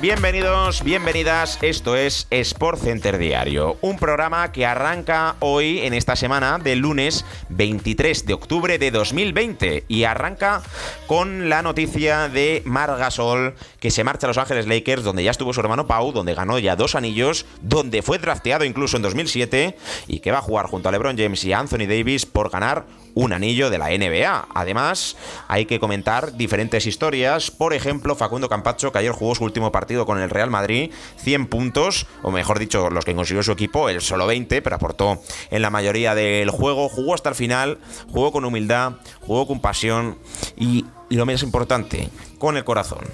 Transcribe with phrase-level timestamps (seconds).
[0.00, 1.58] Bienvenidos, bienvenidas.
[1.62, 7.24] Esto es Sport Center Diario, un programa que arranca hoy en esta semana del lunes
[7.48, 10.62] 23 de octubre de 2020 y arranca
[11.06, 15.30] con la noticia de Mar Gasol que se marcha a Los Ángeles Lakers donde ya
[15.30, 19.76] estuvo su hermano Pau, donde ganó ya dos anillos, donde fue drafteado incluso en 2007
[20.08, 23.32] y que va a jugar junto a LeBron James y Anthony Davis por ganar un
[23.32, 24.48] anillo de la NBA.
[24.54, 25.16] Además,
[25.48, 27.50] hay que comentar diferentes historias.
[27.50, 31.46] Por ejemplo, Facundo Campacho, que ayer jugó su último partido con el Real Madrid, 100
[31.46, 35.62] puntos, o mejor dicho, los que consiguió su equipo, él solo 20, pero aportó en
[35.62, 36.88] la mayoría del juego.
[36.88, 37.78] Jugó hasta el final,
[38.10, 40.18] jugó con humildad, jugó con pasión
[40.56, 43.04] y, lo más importante, con el corazón.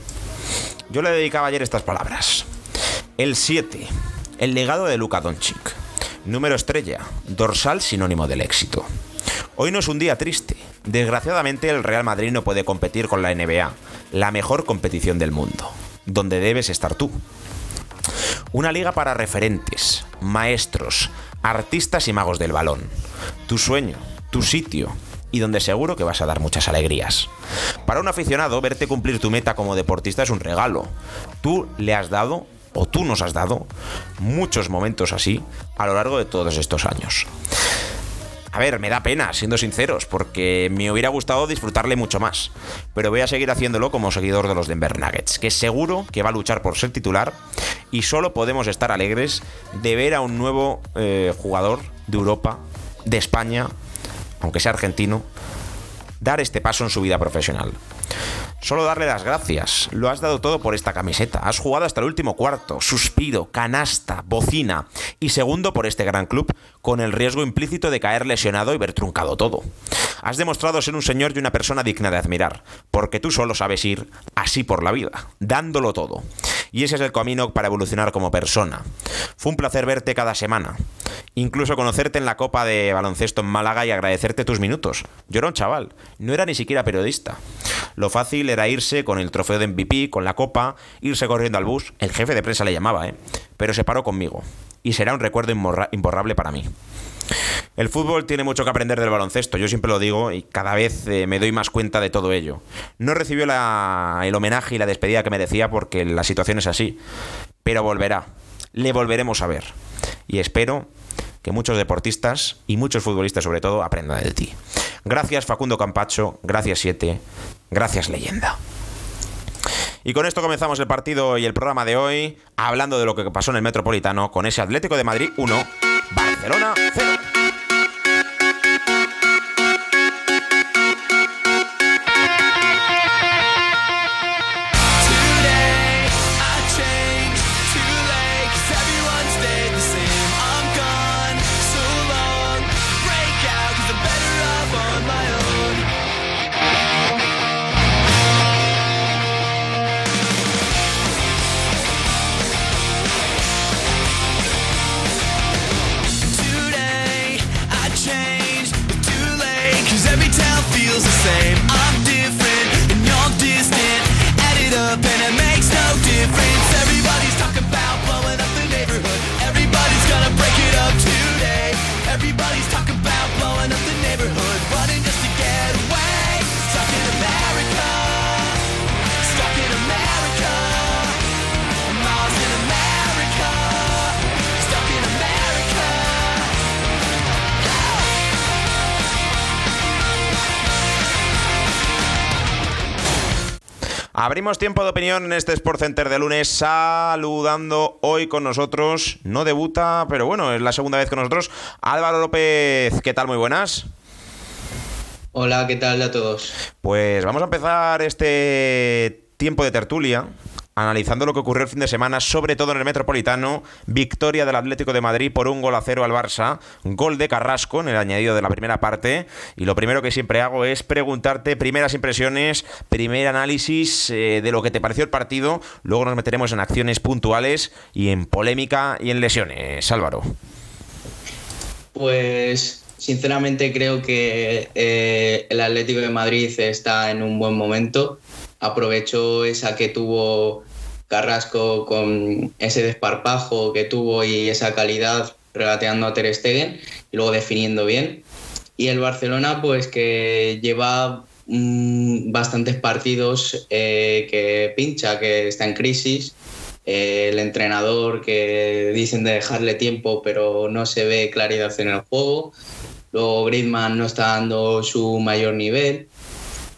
[0.90, 2.44] Yo le dedicaba ayer estas palabras.
[3.16, 3.86] El 7,
[4.38, 5.74] el legado de Luka Doncic.
[6.24, 8.84] Número estrella, dorsal sinónimo del éxito.
[9.56, 10.56] Hoy no es un día triste.
[10.84, 13.72] Desgraciadamente el Real Madrid no puede competir con la NBA,
[14.12, 15.70] la mejor competición del mundo,
[16.06, 17.10] donde debes estar tú.
[18.52, 21.10] Una liga para referentes, maestros,
[21.42, 22.80] artistas y magos del balón.
[23.46, 23.96] Tu sueño,
[24.30, 24.92] tu sitio,
[25.32, 27.28] y donde seguro que vas a dar muchas alegrías.
[27.86, 30.88] Para un aficionado, verte cumplir tu meta como deportista es un regalo.
[31.40, 33.66] Tú le has dado, o tú nos has dado,
[34.18, 35.42] muchos momentos así
[35.76, 37.26] a lo largo de todos estos años.
[38.60, 42.50] Ver, me da pena, siendo sinceros, porque me hubiera gustado disfrutarle mucho más.
[42.92, 46.28] Pero voy a seguir haciéndolo como seguidor de los Denver Nuggets, que seguro que va
[46.28, 47.32] a luchar por ser titular
[47.90, 49.42] y solo podemos estar alegres
[49.80, 52.58] de ver a un nuevo eh, jugador de Europa,
[53.06, 53.66] de España,
[54.42, 55.22] aunque sea argentino,
[56.20, 57.72] dar este paso en su vida profesional.
[58.60, 59.88] Solo darle las gracias.
[59.92, 61.38] Lo has dado todo por esta camiseta.
[61.38, 64.86] Has jugado hasta el último cuarto, suspiro, canasta, bocina
[65.18, 68.92] y segundo por este gran club, con el riesgo implícito de caer lesionado y ver
[68.92, 69.62] truncado todo.
[70.22, 73.84] Has demostrado ser un señor y una persona digna de admirar, porque tú solo sabes
[73.84, 76.22] ir así por la vida, dándolo todo.
[76.72, 78.82] Y ese es el camino para evolucionar como persona.
[79.36, 80.76] Fue un placer verte cada semana.
[81.34, 85.04] Incluso conocerte en la Copa de Baloncesto en Málaga y agradecerte tus minutos.
[85.28, 87.38] Yo era un chaval, no era ni siquiera periodista.
[88.00, 91.66] Lo fácil era irse con el trofeo de MVP, con la copa, irse corriendo al
[91.66, 91.92] bus.
[91.98, 93.14] El jefe de prensa le llamaba, ¿eh?
[93.58, 94.42] Pero se paró conmigo.
[94.82, 96.64] Y será un recuerdo imborrable para mí.
[97.76, 101.06] El fútbol tiene mucho que aprender del baloncesto, yo siempre lo digo y cada vez
[101.08, 102.62] eh, me doy más cuenta de todo ello.
[102.96, 106.98] No recibió el homenaje y la despedida que merecía porque la situación es así,
[107.62, 108.28] pero volverá,
[108.72, 109.64] le volveremos a ver.
[110.26, 110.88] Y espero
[111.42, 114.54] que muchos deportistas y muchos futbolistas sobre todo aprendan de ti.
[115.04, 117.20] Gracias Facundo Campacho, gracias Siete,
[117.70, 118.56] gracias leyenda.
[120.02, 123.30] Y con esto comenzamos el partido y el programa de hoy, hablando de lo que
[123.30, 125.66] pasó en el Metropolitano con ese Atlético de Madrid 1,
[126.14, 127.19] Barcelona 0.
[161.00, 161.59] feels the same.
[194.22, 199.18] Abrimos tiempo de opinión en este Sport Center de lunes, saludando hoy con nosotros.
[199.24, 201.50] No debuta, pero bueno, es la segunda vez con nosotros.
[201.80, 203.28] Álvaro López, ¿qué tal?
[203.28, 203.86] Muy buenas.
[205.32, 206.52] Hola, ¿qué tal a todos?
[206.82, 210.26] Pues vamos a empezar este tiempo de tertulia
[210.74, 214.56] analizando lo que ocurrió el fin de semana, sobre todo en el Metropolitano, victoria del
[214.56, 217.96] Atlético de Madrid por un gol a cero al Barça, gol de Carrasco en el
[217.96, 219.26] añadido de la primera parte,
[219.56, 224.62] y lo primero que siempre hago es preguntarte primeras impresiones, primer análisis eh, de lo
[224.62, 229.10] que te pareció el partido, luego nos meteremos en acciones puntuales y en polémica y
[229.10, 229.90] en lesiones.
[229.90, 230.22] Álvaro.
[231.92, 238.18] Pues sinceramente creo que eh, el Atlético de Madrid está en un buen momento.
[238.60, 240.64] Aprovechó esa que tuvo
[241.08, 246.80] Carrasco con ese desparpajo que tuvo y esa calidad regateando a Ter Stegen
[247.10, 248.22] y luego definiendo bien.
[248.76, 255.74] Y el Barcelona, pues que lleva mm, bastantes partidos eh, que pincha, que está en
[255.74, 256.34] crisis.
[256.86, 262.00] Eh, el entrenador que dicen de dejarle tiempo, pero no se ve claridad en el
[262.00, 262.52] juego.
[263.12, 266.08] Luego Griezmann no está dando su mayor nivel.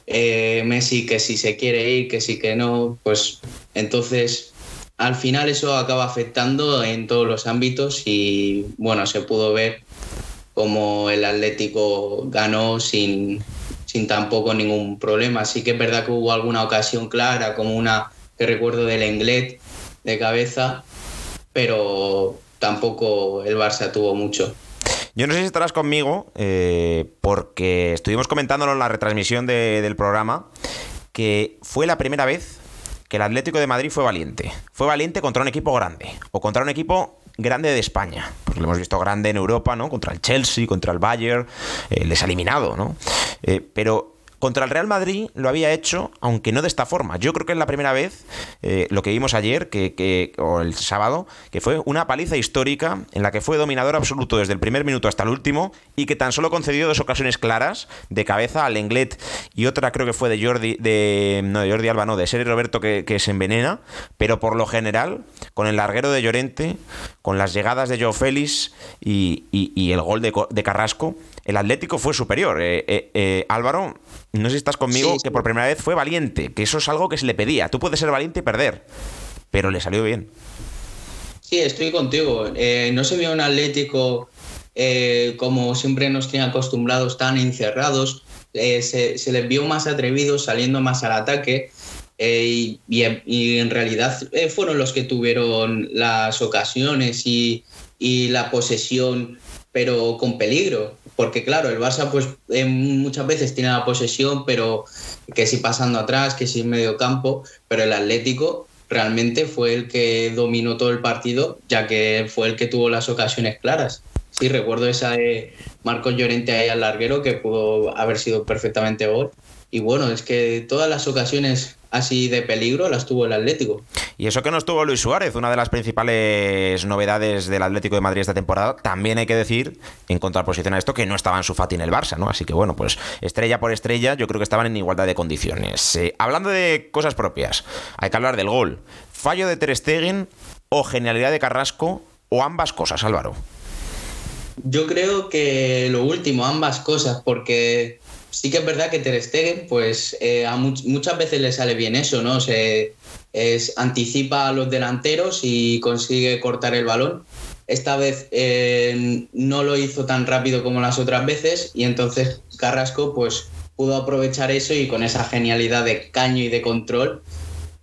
[0.06, 3.40] Eh, Messi que si se quiere ir, que sí que no, pues
[3.75, 4.52] entonces
[4.99, 9.82] al final eso acaba afectando en todos los ámbitos y bueno, se pudo ver
[10.54, 13.43] como el Atlético ganó sin,
[13.87, 15.40] sin tampoco ningún problema.
[15.40, 19.60] Así que es verdad que hubo alguna ocasión clara, como una que recuerdo del Englet
[20.05, 20.84] de cabeza,
[21.52, 24.55] pero tampoco el Barça tuvo mucho.
[25.14, 30.46] Yo no sé si estarás conmigo, eh, porque estuvimos comentándolo en la retransmisión del programa,
[31.12, 32.58] que fue la primera vez
[33.08, 34.50] que el Atlético de Madrid fue valiente.
[34.72, 38.32] Fue valiente contra un equipo grande, o contra un equipo grande de España.
[38.44, 39.90] Porque lo hemos visto grande en Europa, ¿no?
[39.90, 41.46] Contra el Chelsea, contra el Bayern,
[41.90, 42.96] eh, les ha eliminado, ¿no?
[43.42, 44.11] Eh, pero
[44.42, 47.16] contra el Real Madrid lo había hecho, aunque no de esta forma.
[47.16, 48.24] Yo creo que es la primera vez,
[48.62, 53.22] eh, lo que vimos ayer, que, o el sábado, que fue una paliza histórica en
[53.22, 56.32] la que fue dominador absoluto desde el primer minuto hasta el último y que tan
[56.32, 59.16] solo concedió dos ocasiones claras de cabeza al Englet
[59.54, 62.50] y otra creo que fue de Jordi, de, no, de Jordi Alba, no, de Sergio
[62.50, 63.78] Roberto que, se envenena,
[64.16, 65.24] pero por lo general,
[65.54, 66.78] con el larguero de Llorente,
[67.22, 72.60] con las llegadas de Joe Félix y, el gol de, Carrasco, el Atlético fue superior.
[72.60, 73.98] Eh, eh, Álvaro,
[74.32, 77.08] no sé si estás conmigo, que por primera vez fue valiente, que eso es algo
[77.08, 77.68] que se le pedía.
[77.68, 78.84] Tú puedes ser valiente y perder,
[79.50, 80.30] pero le salió bien.
[81.52, 82.46] Sí, estoy contigo.
[82.54, 84.30] Eh, no se vio un Atlético
[84.74, 88.22] eh, como siempre nos tiene acostumbrados, tan encerrados.
[88.54, 91.70] Eh, se, les vio más atrevidos, saliendo más al ataque.
[92.18, 94.16] Y, y, en realidad
[94.54, 97.64] fueron los que tuvieron las ocasiones y,
[97.98, 99.38] y la posesión,
[99.72, 104.84] pero con peligro porque claro, el Barça pues eh, muchas veces tiene la posesión, pero
[105.34, 109.88] que si pasando atrás, que si en medio campo, pero el Atlético realmente fue el
[109.88, 114.02] que dominó todo el partido, ya que fue el que tuvo las ocasiones claras.
[114.30, 119.30] Sí, recuerdo esa de Marcos Llorente ahí al larguero que pudo haber sido perfectamente gol.
[119.70, 123.82] Y bueno, es que todas las ocasiones así de peligro las tuvo el Atlético.
[124.18, 128.00] Y eso que no estuvo Luis Suárez, una de las principales novedades del Atlético de
[128.00, 129.78] Madrid esta temporada, también hay que decir,
[130.08, 132.28] en contraposición a esto, que no estaba en su Fati en el Barça, ¿no?
[132.28, 135.94] Así que bueno, pues estrella por estrella, yo creo que estaban en igualdad de condiciones.
[135.96, 137.64] Eh, hablando de cosas propias,
[137.98, 138.81] hay que hablar del gol.
[139.12, 140.28] Fallo de Ter Stegen
[140.69, 143.34] o genialidad de Carrasco o ambas cosas, Álvaro.
[144.64, 148.00] Yo creo que lo último, ambas cosas, porque
[148.32, 151.94] sí que es verdad que Ter Stegen, pues eh, a muchas veces le sale bien
[151.94, 152.41] eso, ¿no?
[152.41, 152.94] Se
[153.32, 157.24] es, anticipa a los delanteros y consigue cortar el balón.
[157.67, 163.15] Esta vez eh, no lo hizo tan rápido como las otras veces y entonces Carrasco
[163.15, 167.22] pues pudo aprovechar eso y con esa genialidad de caño y de control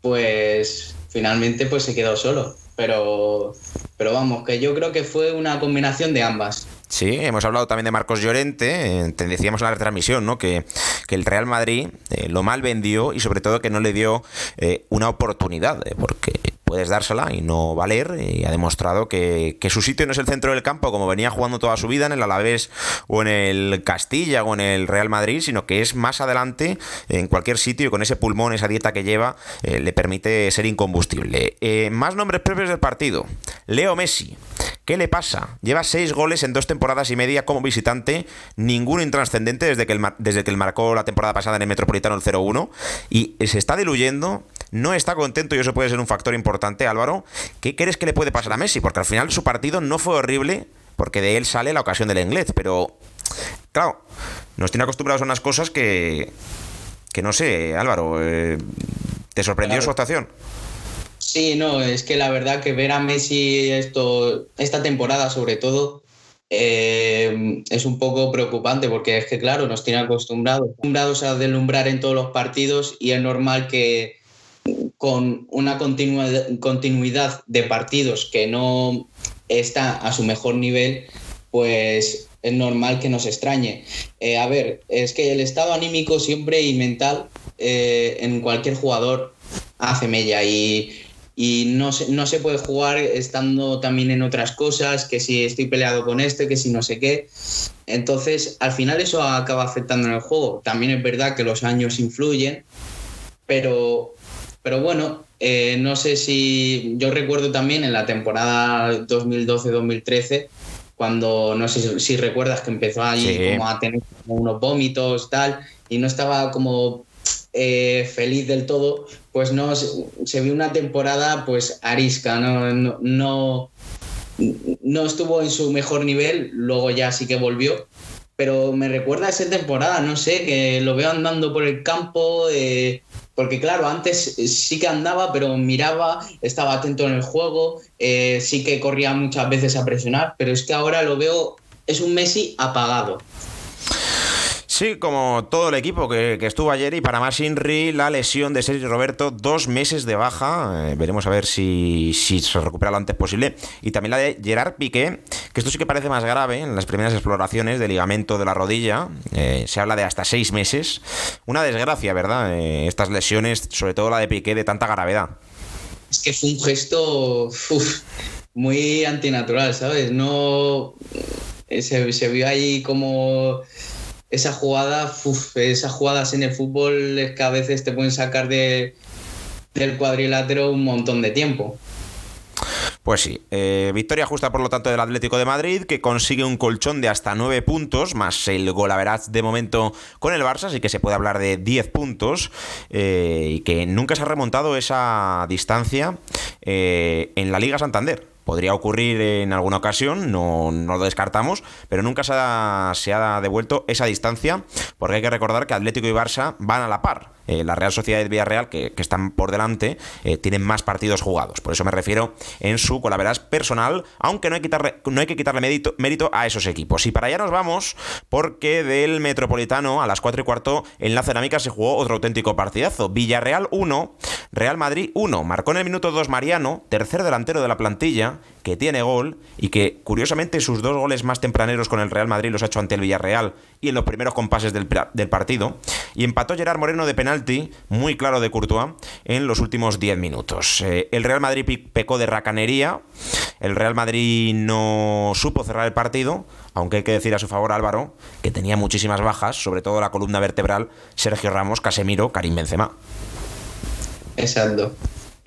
[0.02, 2.56] pues finalmente pues se quedó solo.
[2.76, 3.56] Pero,
[3.98, 6.68] pero vamos, que yo creo que fue una combinación de ambas.
[6.90, 10.40] Sí, hemos hablado también de Marcos Llorente, eh, te decíamos en la retransmisión, ¿no?
[10.40, 10.66] Que,
[11.10, 14.24] el Real Madrid eh, lo mal vendió y sobre todo que no le dio
[14.58, 16.34] eh, una oportunidad, porque
[16.70, 20.52] puedes dársela y no valer, y ha demostrado que, su sitio no es el centro
[20.52, 22.70] del campo como venía jugando toda su vida en el Alavés
[23.08, 27.28] o en el Castilla o en el Real Madrid, sino que es más adelante en
[27.28, 31.58] cualquier sitio y con ese pulmón, esa dieta que lleva, le permite ser incombustible.
[31.92, 33.26] más nombres propios del partido.
[33.66, 34.38] Leo Messi.
[34.86, 35.60] ¿Qué le pasa?
[35.62, 40.02] Lleva seis goles en dos temporadas y media como visitante, ninguno intranscendente desde que, el,
[40.18, 42.70] desde que él marcó la temporada pasada en el Metropolitano el 0-1
[43.12, 47.26] y se está diluyendo, no está contento y eso puede ser un factor importante, Álvaro.
[47.60, 48.80] ¿Qué crees que le puede pasar a Messi?
[48.80, 52.20] Porque al final su partido no fue horrible porque de él sale la ocasión del
[52.20, 52.98] inglés, pero
[53.72, 54.02] claro,
[54.58, 56.32] nos tiene acostumbrados a unas cosas que,
[57.14, 58.20] que no sé, Álvaro.
[58.22, 58.58] Eh,
[59.34, 60.28] ¿Te sorprendió su actuación?
[61.18, 66.02] Sí, no, es que la verdad que ver a Messi esto, esta temporada sobre todo
[66.50, 71.88] eh, es un poco preocupante porque es que, claro, nos tiene acostumbrados, acostumbrados a deslumbrar
[71.88, 74.19] en todos los partidos y es normal que
[74.98, 79.10] con una continuidad de partidos que no
[79.48, 81.06] está a su mejor nivel,
[81.52, 83.86] pues es normal que nos extrañe.
[84.20, 89.34] Eh, a ver, es que el estado anímico siempre y mental eh, en cualquier jugador
[89.78, 90.92] hace mella y,
[91.36, 95.68] y no, se, no se puede jugar estando también en otras cosas, que si estoy
[95.68, 97.28] peleado con este, que si no sé qué.
[97.88, 100.62] Entonces, al final eso acaba afectando en el juego.
[100.64, 102.64] También es verdad que los años influyen,
[103.46, 104.16] pero,
[104.70, 110.48] pero bueno, eh, no sé si yo recuerdo también en la temporada 2012-2013
[110.94, 115.98] cuando no sé si, recuerdas que empezó ahí como a tener unos vómitos tal y
[115.98, 117.04] no estaba como
[117.52, 122.72] eh, feliz del todo, pues no se, vio una temporada pues arisca, no,
[123.02, 123.72] no,
[124.84, 127.88] no, estuvo en su mejor nivel, luego ya sí que volvió,
[128.36, 132.50] pero me recuerda a esa temporada, no sé, que lo veo andando por el campo,
[132.52, 133.02] eh,
[133.40, 138.66] porque claro, antes sí que andaba, pero miraba, estaba atento en el juego, eh, sí
[138.66, 141.56] que corría muchas veces a presionar, pero es que ahora lo veo,
[141.88, 143.20] es un Messi apagado.
[144.80, 148.64] Sí, como todo el equipo que, estuvo ayer y para más Inri, la lesión de
[148.64, 153.14] Sergio Roberto, dos meses de baja, eh, veremos a ver si, se recupera lo antes
[153.14, 155.20] posible, y también la de Gerard Piqué,
[155.52, 158.54] que esto sí que parece más grave en las primeras exploraciones de ligamento de la
[158.54, 161.02] rodilla, eh, se habla de hasta seis meses,
[161.46, 162.58] una desgracia, ¿verdad?
[162.58, 165.32] Eh, estas lesiones, sobre todo la de Piqué, de tanta gravedad.
[166.10, 167.50] Es que fue un gesto
[168.54, 170.14] muy antinatural, ¿sabes?
[170.14, 170.94] No...
[171.70, 173.62] Se vio ahí como
[174.30, 175.14] esa jugada,
[175.56, 178.96] esas jugadas en el fútbol es que a veces te pueden sacar de,
[179.74, 181.78] del cuadrilátero un montón de tiempo.
[183.04, 186.58] Pues sí, eh, victoria justa por lo tanto del Atlético de Madrid, que consigue un
[186.58, 190.80] colchón de hasta 9 puntos, más el gol veraz de momento con el Barça, así
[190.80, 192.52] que se puede hablar de 10 puntos,
[192.90, 196.18] eh, y que nunca se ha remontado esa distancia
[196.62, 198.28] eh, en la Liga Santander.
[198.44, 203.42] Podría ocurrir en alguna ocasión, no, no lo descartamos, pero nunca se ha, se ha,
[203.42, 204.64] devuelto esa distancia,
[204.98, 207.39] porque hay que recordar que Atlético y Barça van a la par.
[207.50, 211.62] Eh, la Real Sociedad de Villarreal, que, están por delante, eh, tienen más partidos jugados.
[211.62, 214.62] Por eso me refiero en su colaveras personal, aunque no hay
[215.06, 217.08] no hay que quitarle mérito, mérito, a esos equipos.
[217.08, 217.96] Y para allá nos vamos,
[218.30, 222.56] porque del Metropolitano a las 4 y cuarto en la cerámica se jugó otro auténtico
[222.56, 223.10] partidazo.
[223.10, 224.16] Villarreal 1,
[224.52, 225.44] Real Madrid 1.
[225.44, 229.70] Marcó en el minuto 2 Mariano, tercer delantero de la plantilla, que tiene gol y
[229.70, 232.96] que curiosamente sus dos goles más tempraneros con el Real Madrid los ha hecho ante
[232.96, 235.78] el Villarreal y en los primeros compases del, del partido.
[236.14, 238.94] Y empató Gerard Moreno de penalti, muy claro de Courtois,
[239.26, 240.82] en los últimos 10 minutos.
[240.82, 243.02] Eh, el Real Madrid pecó de racanería,
[243.60, 247.72] el Real Madrid no supo cerrar el partido, aunque hay que decir a su favor
[247.72, 252.92] Álvaro que tenía muchísimas bajas, sobre todo la columna vertebral Sergio Ramos, Casemiro, Karim Benzema.
[254.38, 254.94] Exacto.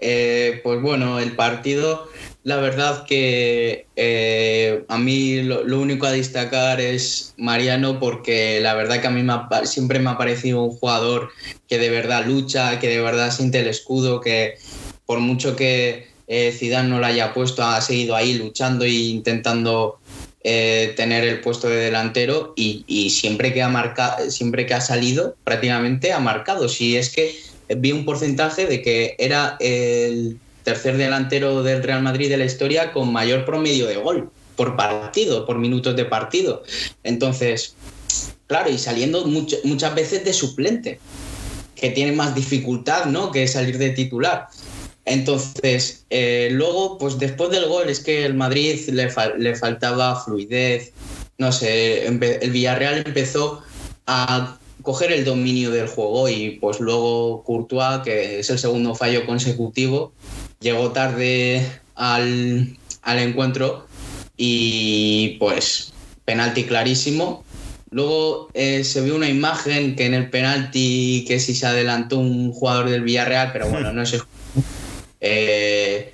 [0.04, 2.08] Eh, pues bueno, el partido
[2.44, 9.00] la verdad que eh, a mí lo, único a destacar es Mariano porque la verdad
[9.00, 9.24] que a mí
[9.64, 11.30] siempre me ha parecido un jugador
[11.68, 14.54] que de verdad lucha, que de verdad siente el escudo, que
[15.06, 19.98] por mucho que eh, Zidane no lo haya puesto, ha seguido ahí luchando e intentando
[20.42, 24.80] eh, tener el puesto de delantero y, y, siempre, que ha marcado, siempre que ha
[24.80, 26.68] salido prácticamente ha marcado.
[26.68, 27.36] Si es que
[27.76, 32.92] vi un porcentaje de que era el tercer delantero del Real Madrid de la historia
[32.92, 36.62] con mayor promedio de gol por partido, por minutos de partido.
[37.02, 37.74] Entonces,
[38.46, 41.00] claro, y saliendo muchas veces de suplente,
[41.74, 43.32] que tiene más dificultad, ¿no?
[43.32, 44.48] Que salir de titular.
[45.04, 50.92] Entonces, eh, luego, pues después del gol, es que el Madrid le, le faltaba fluidez,
[51.38, 53.62] no sé, el Villarreal empezó
[54.06, 59.26] a coger el dominio del juego y pues luego Courtois, que es el segundo fallo
[59.26, 60.12] consecutivo,
[60.62, 63.86] llegó tarde al, encuentro
[64.36, 65.92] y pues
[66.24, 67.44] penalti clarísimo.
[67.90, 72.52] Luego eh, se vio una imagen que en el penalti que si se adelantó un
[72.52, 74.20] jugador del Villarreal, pero bueno, no sé.
[75.20, 76.12] Eh,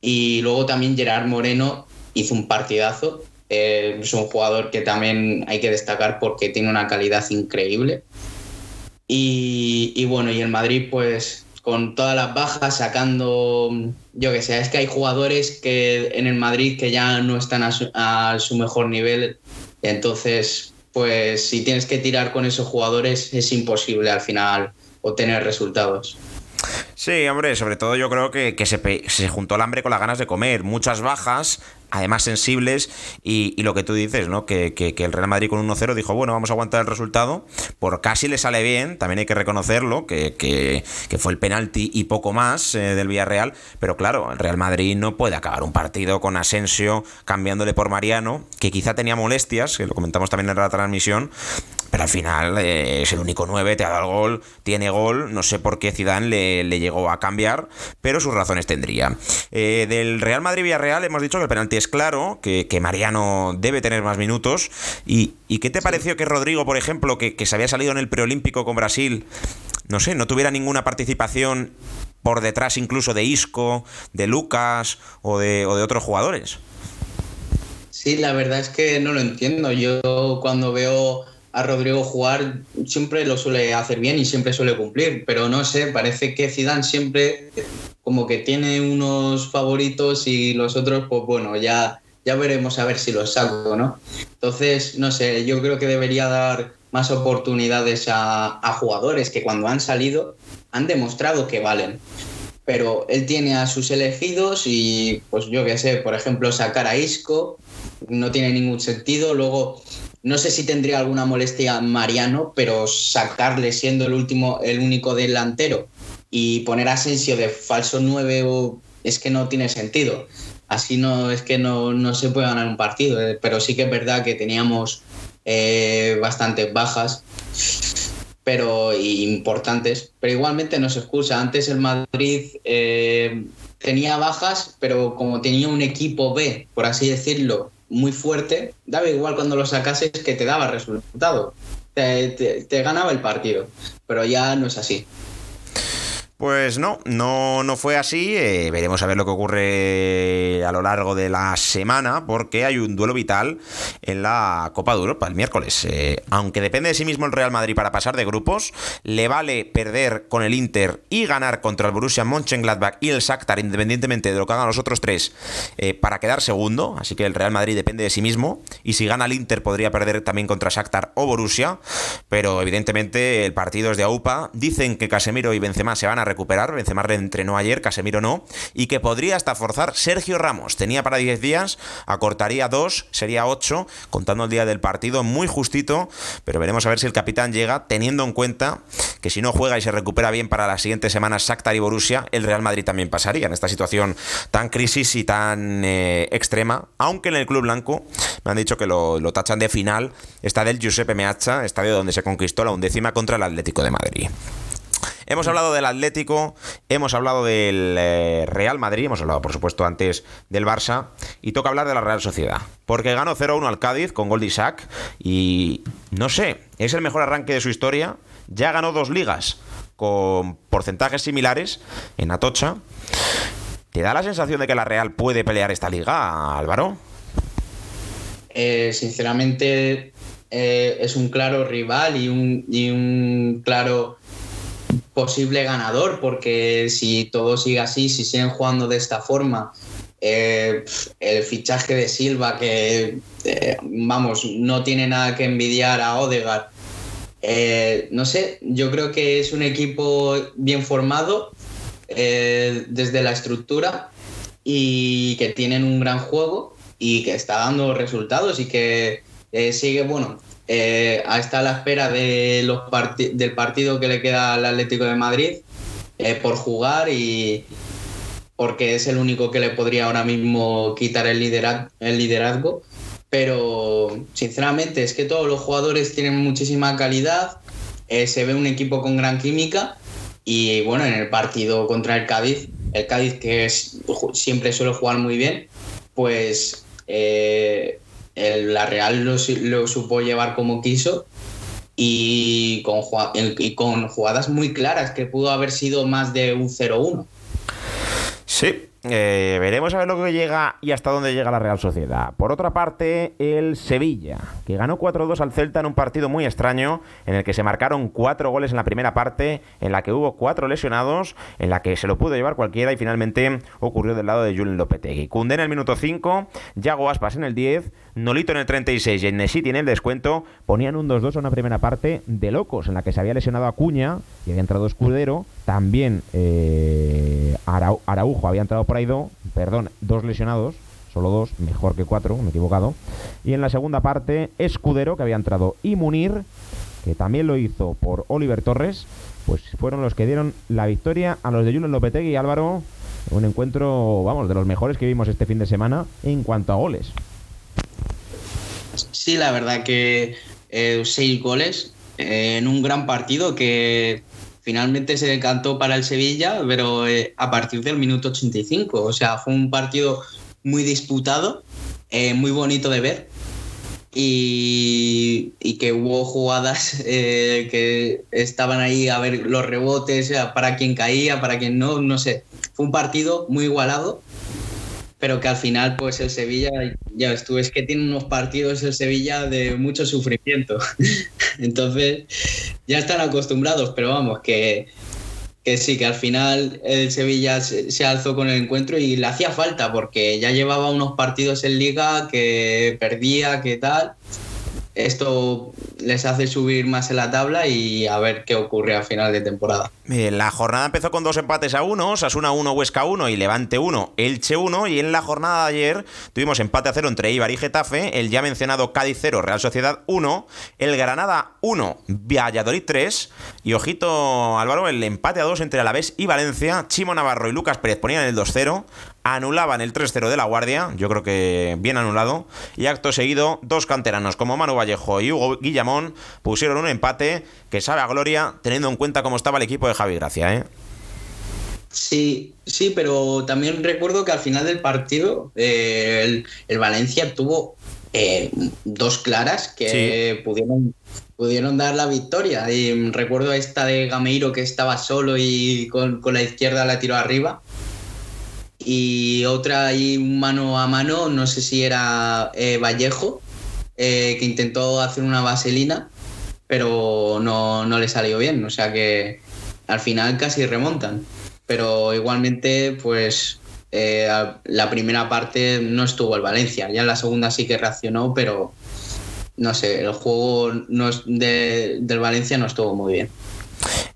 [0.00, 3.24] y luego también Gerard Moreno hizo un partidazo.
[3.48, 8.02] Eh, es un jugador que también hay que destacar porque tiene una calidad increíble.
[9.08, 13.72] Y, y bueno, y el Madrid pues con todas las bajas, sacando,
[14.12, 17.64] yo que sé, es que hay jugadores que en el Madrid que ya no están
[17.64, 19.40] a su, mejor nivel,
[19.82, 26.16] entonces, pues si tienes que tirar con esos jugadores es imposible al final obtener resultados.
[26.94, 30.18] Sí, hombre, sobre todo yo creo que, se, se, juntó el hambre con las ganas
[30.18, 30.64] de comer.
[30.64, 31.60] Muchas bajas,
[31.90, 32.90] además sensibles,
[33.22, 34.46] y, lo que tú dices, ¿no?
[34.46, 37.46] Que, el Real Madrid con 1-0 dijo, bueno, vamos a aguantar el resultado.
[37.78, 40.84] Por casi le sale bien, también hay que reconocerlo, que,
[41.18, 43.52] fue el penalti y poco más eh, del Villarreal.
[43.78, 48.44] Pero claro, el Real Madrid no puede acabar un partido con Asensio cambiándole por Mariano,
[48.58, 51.30] que quizá tenía molestias, que lo comentamos también en la transmisión,
[51.90, 55.32] pero al final eh, es el único 9, te ha dado el gol, tiene gol,
[55.32, 57.68] no sé por qué Zidane le, llegó a cambiar,
[58.00, 59.16] pero sus razones tendría.
[59.50, 64.02] Eh, del Real Madrid-Villarreal hemos dicho que el penalti es claro, que, Mariano debe tener
[64.02, 64.70] más minutos.
[65.06, 68.64] ¿Y, qué te pareció que Rodrigo, por ejemplo, que, se había salido en el preolímpico
[68.64, 69.24] con Brasil,
[69.88, 71.72] no sé, no tuviera ninguna participación
[72.22, 76.58] por detrás incluso de Isco, de Lucas o de, o de otros jugadores?
[77.90, 79.72] Sí, la verdad es que no lo entiendo.
[79.72, 81.24] Yo cuando veo
[81.56, 85.86] a Rodrigo jugar siempre lo suele hacer bien y siempre suele cumplir, pero no sé,
[85.86, 87.50] parece que Zidane siempre
[88.04, 92.98] como que tiene unos favoritos y los otros, pues bueno, ya, ya veremos a ver
[92.98, 93.98] si los saco, ¿no?
[94.34, 99.66] Entonces, no sé, yo creo que debería dar más oportunidades a, a jugadores que cuando
[99.66, 100.36] han salido
[100.72, 101.98] han demostrado que valen
[102.66, 106.96] pero él tiene a sus elegidos y pues yo qué sé, por ejemplo, sacar a
[106.96, 107.58] Isco
[108.08, 109.34] no tiene ningún sentido.
[109.34, 109.80] Luego
[110.22, 115.88] no sé si tendría alguna molestia Mariano, pero sacarle siendo el último, el único delantero
[116.30, 118.44] y poner a Asensio de falso 9
[119.04, 120.26] es que no tiene sentido.
[120.68, 123.90] Así no es que no, se puede ganar un partido, eh, pero sí que es
[123.90, 125.02] verdad que teníamos
[125.44, 127.22] eh, bastantes bajas
[128.46, 131.40] pero importantes, pero igualmente no se excusa.
[131.40, 133.44] Antes el Madrid eh,
[133.78, 139.34] tenía bajas, pero como tenía un equipo B, por así decirlo, muy fuerte, daba igual
[139.34, 141.54] cuando lo sacases que te daba resultado.
[141.94, 142.28] Te,
[142.68, 143.66] te, ganaba el partido,
[144.06, 145.06] pero ya no es así.
[146.36, 148.36] Pues no, no, no fue así.
[148.36, 152.76] Eh, veremos a ver lo que ocurre a lo largo de la semana, porque hay
[152.76, 153.58] un duelo vital
[154.02, 155.86] en la Copa de Europa el miércoles.
[155.88, 159.64] Eh, aunque depende de sí mismo el Real Madrid para pasar de grupos, le vale
[159.64, 164.38] perder con el Inter y ganar contra el Borussia Mönchengladbach y el Shakhtar, independientemente de
[164.38, 165.32] lo que hagan los otros tres,
[165.78, 166.96] eh, para quedar segundo.
[166.98, 168.62] Así que el Real Madrid depende de sí mismo.
[168.82, 171.78] Y si gana el Inter, podría perder también contra Shakhtar o Borussia.
[172.28, 174.50] Pero evidentemente el partido es de AUPA.
[174.52, 176.74] Dicen que Casemiro y Benzema se van a recuperar.
[176.74, 178.44] Benzema entrenó ayer, Casemiro no.
[178.74, 180.76] Y que podría hasta forzar Sergio Ramos.
[180.76, 186.08] Tenía para 10 días, acortaría 2, sería 8, contando el día del partido, muy justito.
[186.44, 188.80] Pero veremos a ver si el capitán llega, teniendo en cuenta
[189.20, 192.26] que si no juega y se recupera bien para las siguientes semanas Shakhtar y Borussia,
[192.32, 194.16] el Real Madrid también pasaría en esta situación
[194.50, 196.88] tan crisis y tan eh, extrema.
[196.98, 198.04] Aunque en el Club Blanco
[198.44, 200.12] me han dicho que lo, lo tachan de final,
[200.42, 204.28] está del Giuseppe Meazza, estadio donde se conquistó la undécima contra el Atlético de Madrid.
[205.26, 206.54] Hemos hablado del Atlético,
[206.88, 211.08] hemos hablado del eh, Real Madrid, hemos hablado por supuesto antes del Barça
[211.42, 214.46] y toca hablar de la Real Sociedad, porque ganó 0-1 al Cádiz con gol de
[214.46, 219.58] Isaac y no sé, es el mejor arranque de su historia, ya ganó dos ligas
[219.96, 221.80] con porcentajes similares
[222.18, 222.76] en Atocha.
[223.90, 226.98] ¿Te da la sensación de que la Real puede pelear esta liga, Álvaro?
[228.50, 230.12] Eh, sinceramente
[230.50, 234.18] eh, es un claro rival y un, y un claro
[235.14, 239.72] posible ganador, porque si todo sigue así, si siguen jugando de esta forma,
[240.20, 240.84] eh,
[241.20, 246.66] el fichaje de Silva, que eh, vamos, no tiene nada que envidiar a Odegaard.
[247.42, 251.52] Eh, no sé, yo creo que es un equipo bien formado
[252.08, 254.10] desde la estructura
[254.62, 259.22] y que tienen un gran juego y que está dando resultados y que
[259.72, 262.82] sigue, bueno, eh, está a la espera de los
[263.16, 265.56] del partido que le queda al Atlético de Madrid
[266.18, 267.64] eh, por jugar y
[268.56, 271.42] porque es el único que le podría ahora mismo quitar el,
[272.00, 272.82] el liderazgo.
[273.28, 277.58] Pero sinceramente es que todos los jugadores tienen muchísima calidad,
[278.08, 279.96] eh, se ve un equipo con gran química
[280.44, 283.68] y bueno, en el partido contra el Cádiz, el Cádiz que
[284.32, 285.66] siempre suele jugar muy bien,
[286.14, 287.98] pues eh,
[288.36, 291.26] la Real lo, supo llevar como quiso
[291.96, 297.24] y con, jugadas muy claras que pudo haber sido más de un 0-1.
[298.44, 302.32] Sí, eh, veremos a ver lo que llega y hasta dónde llega la Real Sociedad.
[302.36, 307.02] Por otra parte, el Sevilla, que ganó 4-2 al Celta en un partido muy extraño,
[307.26, 310.36] en el que se marcaron cuatro goles en la primera parte, en la que hubo
[310.36, 314.42] cuatro lesionados, en la que se lo pudo llevar cualquiera y finalmente ocurrió del lado
[314.42, 315.28] de Julen Lopetegui.
[315.28, 319.32] Cundé en el minuto 5, Yago Aspas en el 10, Nolito en el 36 y
[319.32, 323.02] Nesiti en el descuento ponían un 2-2 en una primera parte de locos, en la
[323.02, 328.96] que se había lesionado Acuña y había entrado Escudero También eh, Araujo había entrado por
[328.96, 330.76] ahí dos, perdón, dos lesionados,
[331.12, 332.94] solo dos, mejor que cuatro, me he equivocado.
[333.44, 336.44] Y en la segunda parte, Escudero, que había entrado, y Munir,
[337.04, 339.06] que también lo hizo por Oliver Torres,
[339.44, 342.84] pues fueron los que dieron la victoria a los de Julen Lopetegui y Álvaro.
[343.30, 346.76] Un encuentro, vamos, de los mejores que vimos este fin de semana en cuanto a
[346.76, 347.10] goles.
[349.10, 350.36] Sí, la verdad que
[350.70, 354.22] eh, seis goles eh, en un gran partido que
[354.66, 359.00] finalmente se decantó para el Sevilla, pero eh, a partir del minuto 85.
[359.00, 360.22] O sea, fue un partido
[360.64, 361.62] muy disputado,
[362.34, 363.28] muy bonito de ver
[364.18, 371.40] y, que hubo jugadas eh, que estaban ahí a ver los rebotes, para quien caía,
[371.40, 372.44] para quien no, no sé.
[372.72, 374.22] Fue un partido muy igualado,
[375.18, 376.70] pero que al final, pues el Sevilla,
[377.14, 380.78] ya ves tú, es que tiene unos partidos el Sevilla de mucho sufrimiento.
[381.58, 382.24] Entonces,
[382.86, 384.88] ya están acostumbrados, pero vamos, que
[385.66, 389.50] que sí, que al final el Sevilla se, alzó con el encuentro y le hacía
[389.50, 394.12] falta porque ya llevaba unos partidos en liga que perdía, que tal.
[394.96, 399.30] Esto les hace subir más en la tabla y a ver qué ocurre a final
[399.30, 399.90] de temporada.
[400.06, 404.14] La jornada empezó con dos empates a uno, Sasuna 1, Huesca 1 y Levante 1,
[404.16, 407.58] Elche 1 y en la jornada de ayer tuvimos empate a cero entre Ibar y
[407.58, 410.46] Getafe, el ya mencionado Cádiz 0, Real Sociedad 1,
[410.78, 413.30] el Granada 1, Valladolid 3
[413.64, 417.76] y ojito Álvaro, el empate a 2 entre Alavés y Valencia, Chimo Navarro y Lucas
[417.76, 418.84] Pérez ponían el 2-0,
[419.34, 423.84] anulaban el 3-0 de la Guardia, yo creo que bien anulado, y acto seguido dos
[423.84, 428.88] canteranos como Manu Vallejo y Hugo Guillamón pusieron un empate que sabe a gloria teniendo
[428.88, 430.54] en cuenta cómo estaba el equipo de Javi Gracia.
[430.54, 430.64] ¿eh?
[431.90, 437.74] Sí, sí, pero también recuerdo que al final del partido eh, el, Valencia tuvo
[438.12, 438.50] eh,
[438.84, 440.94] dos claras que pudieron,
[441.36, 442.70] pudieron dar la victoria.
[442.70, 447.16] Y recuerdo esta de Gameiro que estaba solo y con, con la izquierda la tiró
[447.16, 447.62] arriba
[448.86, 453.42] y otra ahí mano a mano, no sé si era eh, Vallejo,
[453.96, 456.08] eh, que intentó hacer una vaselina,
[456.68, 459.40] pero no, le salió bien, o sea que
[459.88, 461.26] al final casi remontan.
[461.66, 463.58] Pero igualmente, pues
[463.90, 464.28] eh,
[464.64, 468.72] la primera parte no estuvo el Valencia, ya en la segunda sí que reaccionó, pero
[469.56, 473.30] no sé, el juego no del Valencia no estuvo muy bien.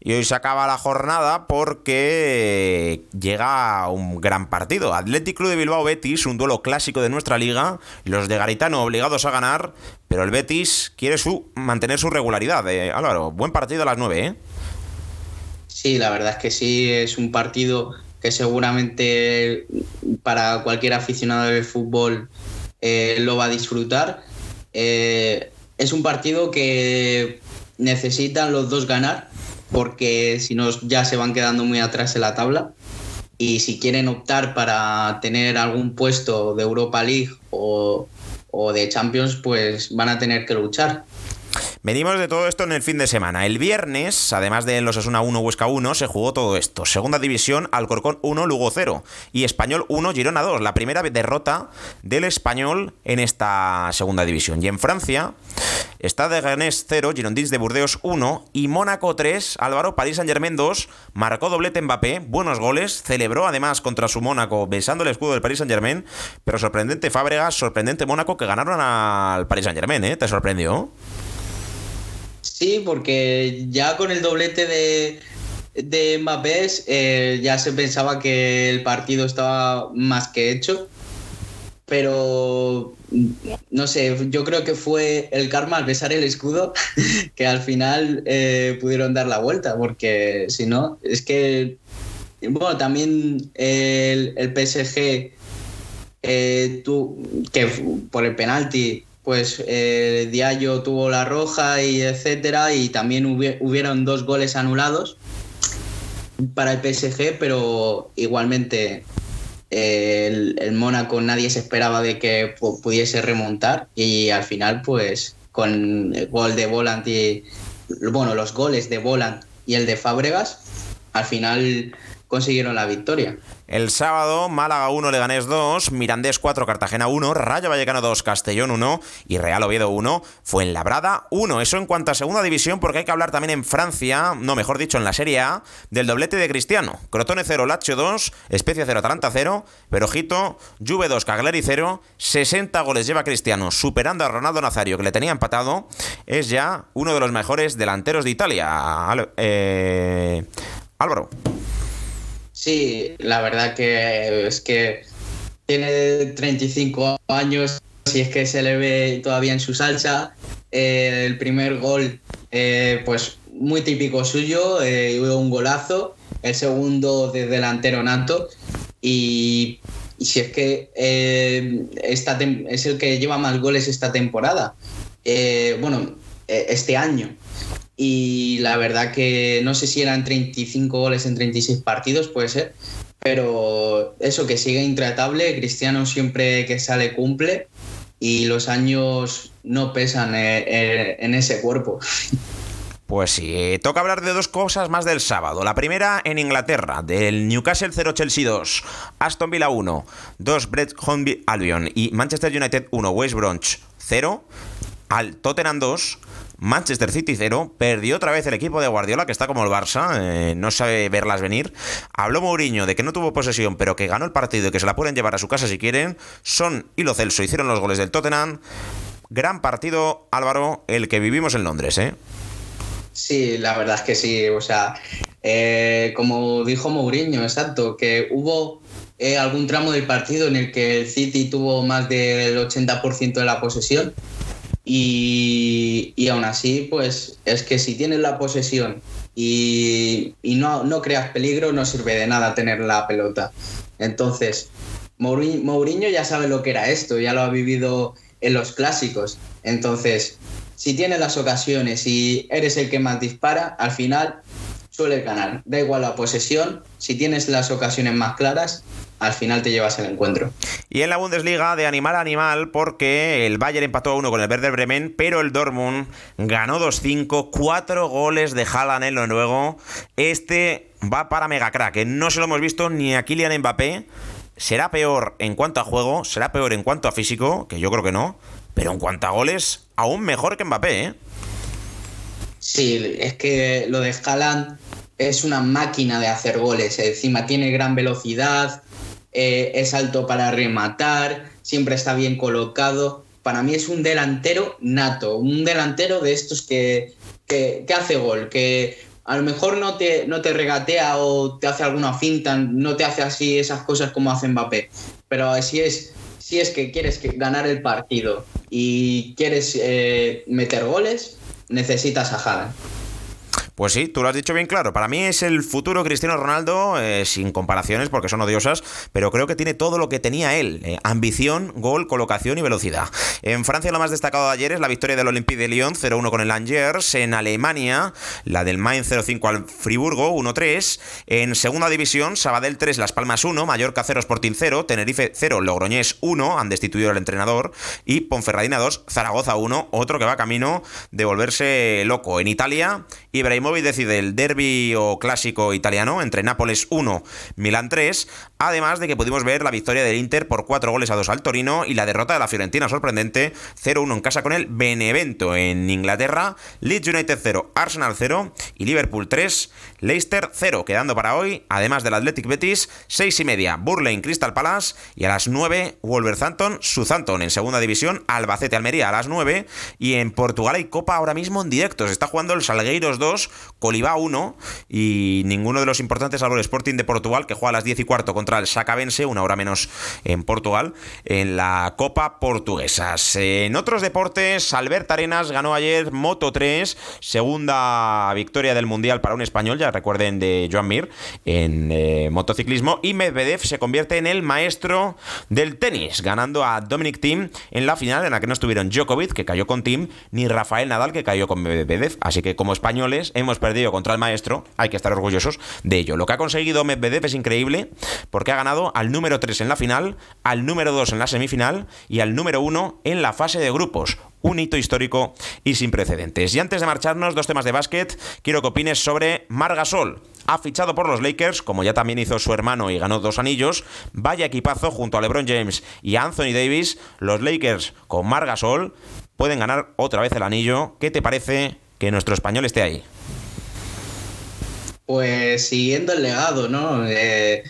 [0.00, 4.94] Y hoy se acaba la jornada porque llega un gran partido.
[4.94, 7.78] Athletic Club de Bilbao Betis, un duelo clásico de nuestra liga.
[8.04, 9.74] Los de Garitano obligados a ganar,
[10.08, 12.66] pero el Betis quiere su, mantener su regularidad.
[12.68, 14.34] Eh, Álvaro, buen partido a las 9, ¿eh?
[15.66, 19.66] Sí, la verdad es que sí, es un partido que seguramente
[20.22, 22.28] para cualquier aficionado de fútbol
[22.80, 24.22] eh, lo va a disfrutar.
[24.72, 27.40] Eh, es un partido que
[27.78, 29.29] necesitan los dos ganar
[29.70, 32.72] porque si no ya se van quedando muy atrás en la tabla.
[33.38, 38.06] Y si quieren optar para tener algún puesto de Europa League o,
[38.50, 41.04] o de Champions, pues van a tener que luchar.
[41.82, 43.46] Venimos de todo esto en el fin de semana.
[43.46, 46.84] El viernes, además de los Asuna 1, Huesca 1, se jugó todo esto.
[46.84, 49.02] Segunda división, Alcorcón 1, Lugo 0.
[49.32, 50.60] Y Español 1, Girona 2.
[50.60, 51.70] La primera derrota
[52.02, 54.62] del Español en esta segunda división.
[54.62, 55.32] Y en Francia
[56.00, 60.56] está de Rennes 0, Girondins de Burdeos 1 y Mónaco 3, Álvaro, París Saint Germain
[60.56, 60.86] 2.
[61.14, 63.02] Marcó doblete Mbappé, buenos goles.
[63.02, 66.04] Celebró además contra su Mónaco besando el escudo del París Saint Germain.
[66.44, 70.18] Pero sorprendente Fábregas, sorprendente Mónaco que ganaron al París Saint Germain, ¿eh?
[70.18, 70.90] ¿Te sorprendió?
[72.60, 75.18] Sí, porque ya con el doblete de,
[75.74, 80.86] de Mbappé eh, ya se pensaba que el partido estaba más que hecho.
[81.86, 82.94] Pero
[83.70, 86.74] no sé, yo creo que fue el karma al besar el escudo
[87.34, 91.78] que al final eh, pudieron dar la vuelta, porque si no, es que,
[92.42, 95.32] bueno, también el, el PSG,
[96.22, 97.66] eh, tú, que
[98.10, 104.24] por el penalti pues eh, Diallo tuvo la roja y etcétera, y también hubieron dos
[104.24, 105.16] goles anulados
[106.54, 109.04] para el PSG, pero igualmente
[109.70, 116.14] eh, el, Mónaco nadie se esperaba de que pudiese remontar y al final pues con
[116.14, 117.44] el gol de Volant y
[118.10, 120.60] bueno, los goles de Volant y el de Fábregas,
[121.12, 121.94] al final
[122.30, 123.36] consiguieron la victoria.
[123.66, 129.00] El sábado, Málaga 1, Leganés 2, Mirandés 4, Cartagena 1, Rayo Vallecano 2, Castellón 1
[129.26, 131.60] y Real Oviedo 1, Fuenlabrada 1.
[131.60, 134.78] Eso en cuanto a segunda división, porque hay que hablar también en Francia, no, mejor
[134.78, 137.00] dicho, en la Serie A, del doblete de Cristiano.
[137.10, 142.80] Crotone 0, Lazio 2, Especia 0, Atalanta 0, pero ojito, Juve 2, Cagliari 0, 60
[142.82, 145.88] goles lleva Cristiano, superando a Ronaldo Nazario, que le tenía empatado.
[146.26, 149.28] Es ya uno de los mejores delanteros de Italia.
[149.36, 150.44] Eh
[151.00, 151.30] Álvaro.
[152.60, 155.04] Sí, la verdad que es que
[155.64, 160.34] tiene 35 años, si es que se le ve todavía en su salsa.
[160.70, 162.20] Eh, el primer gol,
[162.50, 166.16] eh, pues muy típico suyo, eh, un golazo.
[166.42, 168.50] El segundo de delantero nato.
[169.00, 169.80] Y,
[170.20, 170.90] si es que
[172.02, 174.74] esta es el que lleva más goles esta temporada.
[175.80, 176.14] bueno,
[176.46, 177.34] este año
[178.02, 182.72] y la verdad que no sé si eran 35 goles en 36 partidos, puede ser,
[183.18, 187.68] pero eso que sigue intratable, Cristiano siempre que sale cumple
[188.18, 191.98] y los años no pesan eh, eh, en ese cuerpo.
[193.06, 195.62] Pues sí, toca hablar de dos cosas más del sábado.
[195.62, 198.82] La primera en Inglaterra, del Newcastle 0 Chelsea 2,
[199.18, 200.06] Aston Villa 1,
[200.38, 204.42] 2 Brett Hornby Albion y Manchester United 1 West Bromwich 0,
[205.10, 206.18] al Tottenham 2,
[206.60, 210.18] Manchester City 0, perdió otra vez el equipo de Guardiola, que está como el Barça,
[210.20, 211.72] eh, no sabe verlas venir.
[212.12, 214.84] Habló Mourinho de que no tuvo posesión, pero que ganó el partido y que se
[214.84, 216.18] la pueden llevar a su casa si quieren.
[216.42, 218.60] Son y Lo Celso hicieron los goles del Tottenham.
[219.30, 222.14] Gran partido, Álvaro, el que vivimos en Londres, ¿eh?
[223.12, 224.48] Sí, la verdad es que sí.
[224.50, 224.96] O sea,
[225.42, 228.82] eh, como dijo Mourinho, exacto, que hubo
[229.18, 233.44] eh, algún tramo del partido en el que el City tuvo más del 80% de
[233.44, 234.12] la posesión
[234.84, 239.02] y, aún así, pues es que si tienes la posesión
[239.34, 243.52] y, no, no, creas peligro, no sirve de nada tener la pelota.
[243.98, 244.68] Entonces,
[245.18, 249.38] Mourinho ya sabe lo que era esto, ya lo ha vivido en los clásicos.
[249.62, 250.38] Entonces,
[250.76, 254.40] si tienes las ocasiones y eres el que más dispara, al final
[255.00, 255.62] suele ganar.
[255.64, 258.84] Da igual la posesión, si tienes las ocasiones más claras,
[259.18, 260.50] al final te llevas el encuentro.
[260.90, 264.42] Y en la Bundesliga de animal a animal, porque el Bayern empató a uno con
[264.42, 269.78] el Werder Bremen, pero el Dortmund ganó 2-5, cuatro goles de Haaland en lo nuevo.
[270.16, 274.06] Este va para mega crack, que no se lo hemos visto ni a Kylian Mbappé.
[274.58, 278.02] Será peor en cuanto a juego, será peor en cuanto a físico, que yo creo
[278.02, 278.38] que no,
[278.74, 281.14] pero en cuanto a goles, aún mejor que Mbappé, ¿eh?
[282.60, 284.78] Sí, es que lo de Haaland
[285.16, 286.98] es una máquina de hacer goles.
[286.98, 288.82] Encima tiene gran velocidad,
[289.32, 293.24] eh, es alto para rematar, siempre está bien colocado.
[293.42, 297.14] Para mí es un delantero nato, un delantero de estos que,
[297.46, 301.82] que, hace gol, que a lo mejor no te, no te regatea o te hace
[301.82, 304.90] alguna finta, no te hace así esas cosas como hace Mbappé.
[305.28, 311.38] Pero si es, si es que quieres ganar el partido y quieres eh, meter goles,
[311.70, 312.74] necesitas a.
[313.74, 314.92] Pues sí, tú lo has dicho bien claro.
[314.92, 319.46] Para mí es el futuro Cristiano Ronaldo, eh, sin comparaciones porque son odiosas, pero creo
[319.46, 320.80] que tiene todo lo que tenía él.
[320.84, 323.08] Eh, ambición, gol, colocación y velocidad.
[323.42, 326.30] En Francia lo más destacado de ayer es la victoria del Olympique de Lyon 0-1
[326.30, 327.14] con el Angers.
[327.14, 328.12] En Alemania,
[328.44, 331.00] la del Mainz 0-5 al Friburgo 1-3.
[331.26, 336.16] En segunda división, Sabadell 3, Las Palmas 1, Mallorca 0, Sporting 0, Tenerife 0, Logroñés
[336.20, 337.72] 1, han destituido al entrenador.
[338.04, 342.40] Y Ponferradina 2, Zaragoza 1, otro que va camino de volverse loco.
[342.40, 343.06] En Italia,
[343.60, 347.22] Ibrahimovic decide el derby o clásico italiano entre Nápoles 1,
[347.56, 348.26] Milán 3,
[348.58, 351.42] además de que pudimos ver la victoria del Inter por 4 goles a 2 al
[351.42, 355.90] Torino y la derrota de la Fiorentina sorprendente 0-1 en casa con el Benevento en
[355.90, 362.02] Inglaterra, Leeds United 0, Arsenal 0 y Liverpool 3, Leicester 0, quedando para hoy, además
[362.02, 367.42] del Athletic Betis, 6 y media, Burley Crystal Palace y a las 9 Wolverhampton Southampton
[367.42, 369.66] en segunda división, Albacete Almería a las 9
[369.98, 373.49] y en Portugal hay Copa ahora mismo en directo, se está jugando el Salgueiros 2
[373.78, 374.56] Colibá 1
[374.88, 378.00] y ninguno de los importantes salvo el Sporting de Portugal que juega a las 10
[378.00, 379.88] y cuarto contra el Sacavense, una hora menos
[380.24, 383.14] en Portugal, en la Copa Portuguesa.
[383.34, 389.42] En otros deportes, Albert Arenas ganó ayer Moto 3, segunda victoria del Mundial para un
[389.42, 391.08] español, ya recuerden de Joan Mir
[391.44, 395.16] en eh, motociclismo, y Medvedev se convierte en el maestro
[395.48, 399.32] del tenis, ganando a Dominic Thiem en la final en la que no estuvieron Djokovic,
[399.32, 402.16] que cayó con Thiem, ni Rafael Nadal, que cayó con Medvedev.
[402.20, 406.16] Así que como españoles hemos perdido contra el maestro, hay que estar orgullosos de ello.
[406.16, 407.90] Lo que ha conseguido Medvedev es increíble
[408.30, 411.86] porque ha ganado al número 3 en la final, al número 2 en la semifinal
[412.08, 414.18] y al número 1 en la fase de grupos.
[414.42, 416.54] Un hito histórico y sin precedentes.
[416.54, 420.22] Y antes de marcharnos, dos temas de básquet, quiero que opines sobre Margasol.
[420.46, 423.84] Ha fichado por los Lakers, como ya también hizo su hermano y ganó dos anillos.
[424.12, 426.98] Vaya equipazo junto a LeBron James y Anthony Davis.
[427.18, 428.94] Los Lakers con Margasol
[429.36, 430.96] pueden ganar otra vez el anillo.
[430.98, 433.04] ¿Qué te parece que nuestro español esté ahí?
[435.10, 437.04] Pues siguiendo el legado, ¿no?
[437.04, 437.64] Eh,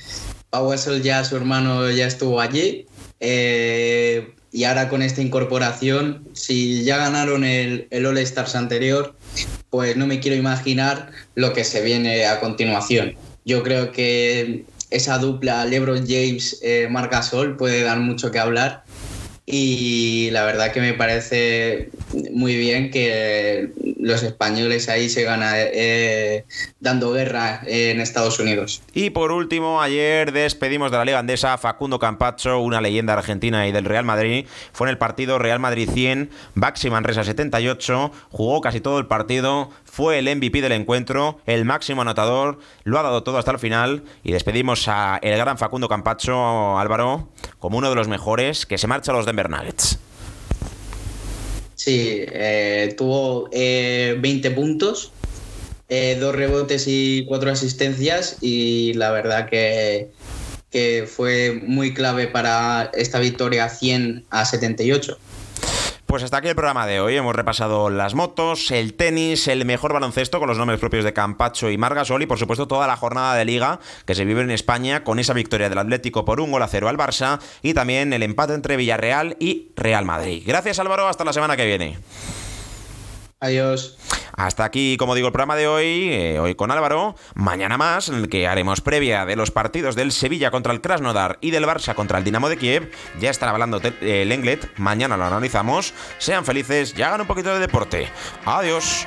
[0.50, 2.84] Pau ya, su hermano, ya estuvo allí.
[3.18, 9.16] Eh, y ahora con esta incorporación, si ya ganaron el, el All Stars anterior,
[9.70, 13.16] pues no me quiero imaginar lo que se viene a continuación.
[13.46, 18.84] Yo creo que esa dupla LeBron James, eh, Gasol puede dar mucho que hablar
[19.50, 21.90] y la verdad que me parece
[22.32, 26.44] muy bien que los españoles ahí se ganan eh,
[26.78, 28.82] dando guerra en Estados Unidos.
[28.94, 33.72] Y por último, ayer despedimos de la Liga Andesa Facundo Campacho, una leyenda argentina y
[33.72, 34.46] del Real Madrid.
[34.72, 39.70] Fue en el partido Real Madrid 100, Baxi Manresa 78, jugó casi todo el partido,
[39.84, 44.04] fue el MVP del encuentro, el máximo anotador, lo ha dado todo hasta el final
[44.22, 48.86] y despedimos a el gran Facundo Campacho Álvaro como uno de los mejores que se
[48.86, 49.98] marcha a los Denver Nuggets.
[51.74, 55.12] Sí, eh, tuvo 20 eh, puntos,
[55.88, 60.10] eh, dos rebotes y cuatro asistencias y la verdad que,
[60.70, 65.18] que fue muy clave para esta victoria 100 a 78.
[66.10, 67.16] Pues hasta aquí el programa de hoy.
[67.16, 71.70] Hemos repasado las motos, el tenis, el mejor baloncesto con los nombres propios de Campacho
[71.70, 75.04] y Margasol y por supuesto toda la jornada de liga que se vive en España
[75.04, 78.24] con esa victoria del Atlético por un gol a cero al Barça y también el
[78.24, 80.42] empate entre Villarreal y Real Madrid.
[80.44, 81.98] Gracias Álvaro, hasta la semana que viene.
[83.40, 83.96] Adiós.
[84.36, 87.14] Hasta aquí, como digo, el programa de hoy, eh, hoy con Álvaro.
[87.34, 91.38] Mañana más, en el que haremos previa de los partidos del Sevilla contra el Krasnodar
[91.40, 92.90] y del Barça contra el Dinamo de Kiev.
[93.18, 95.94] Ya estará hablando el Englet, mañana lo analizamos.
[96.18, 98.08] Sean felices y hagan un poquito de deporte.
[98.44, 99.06] Adiós.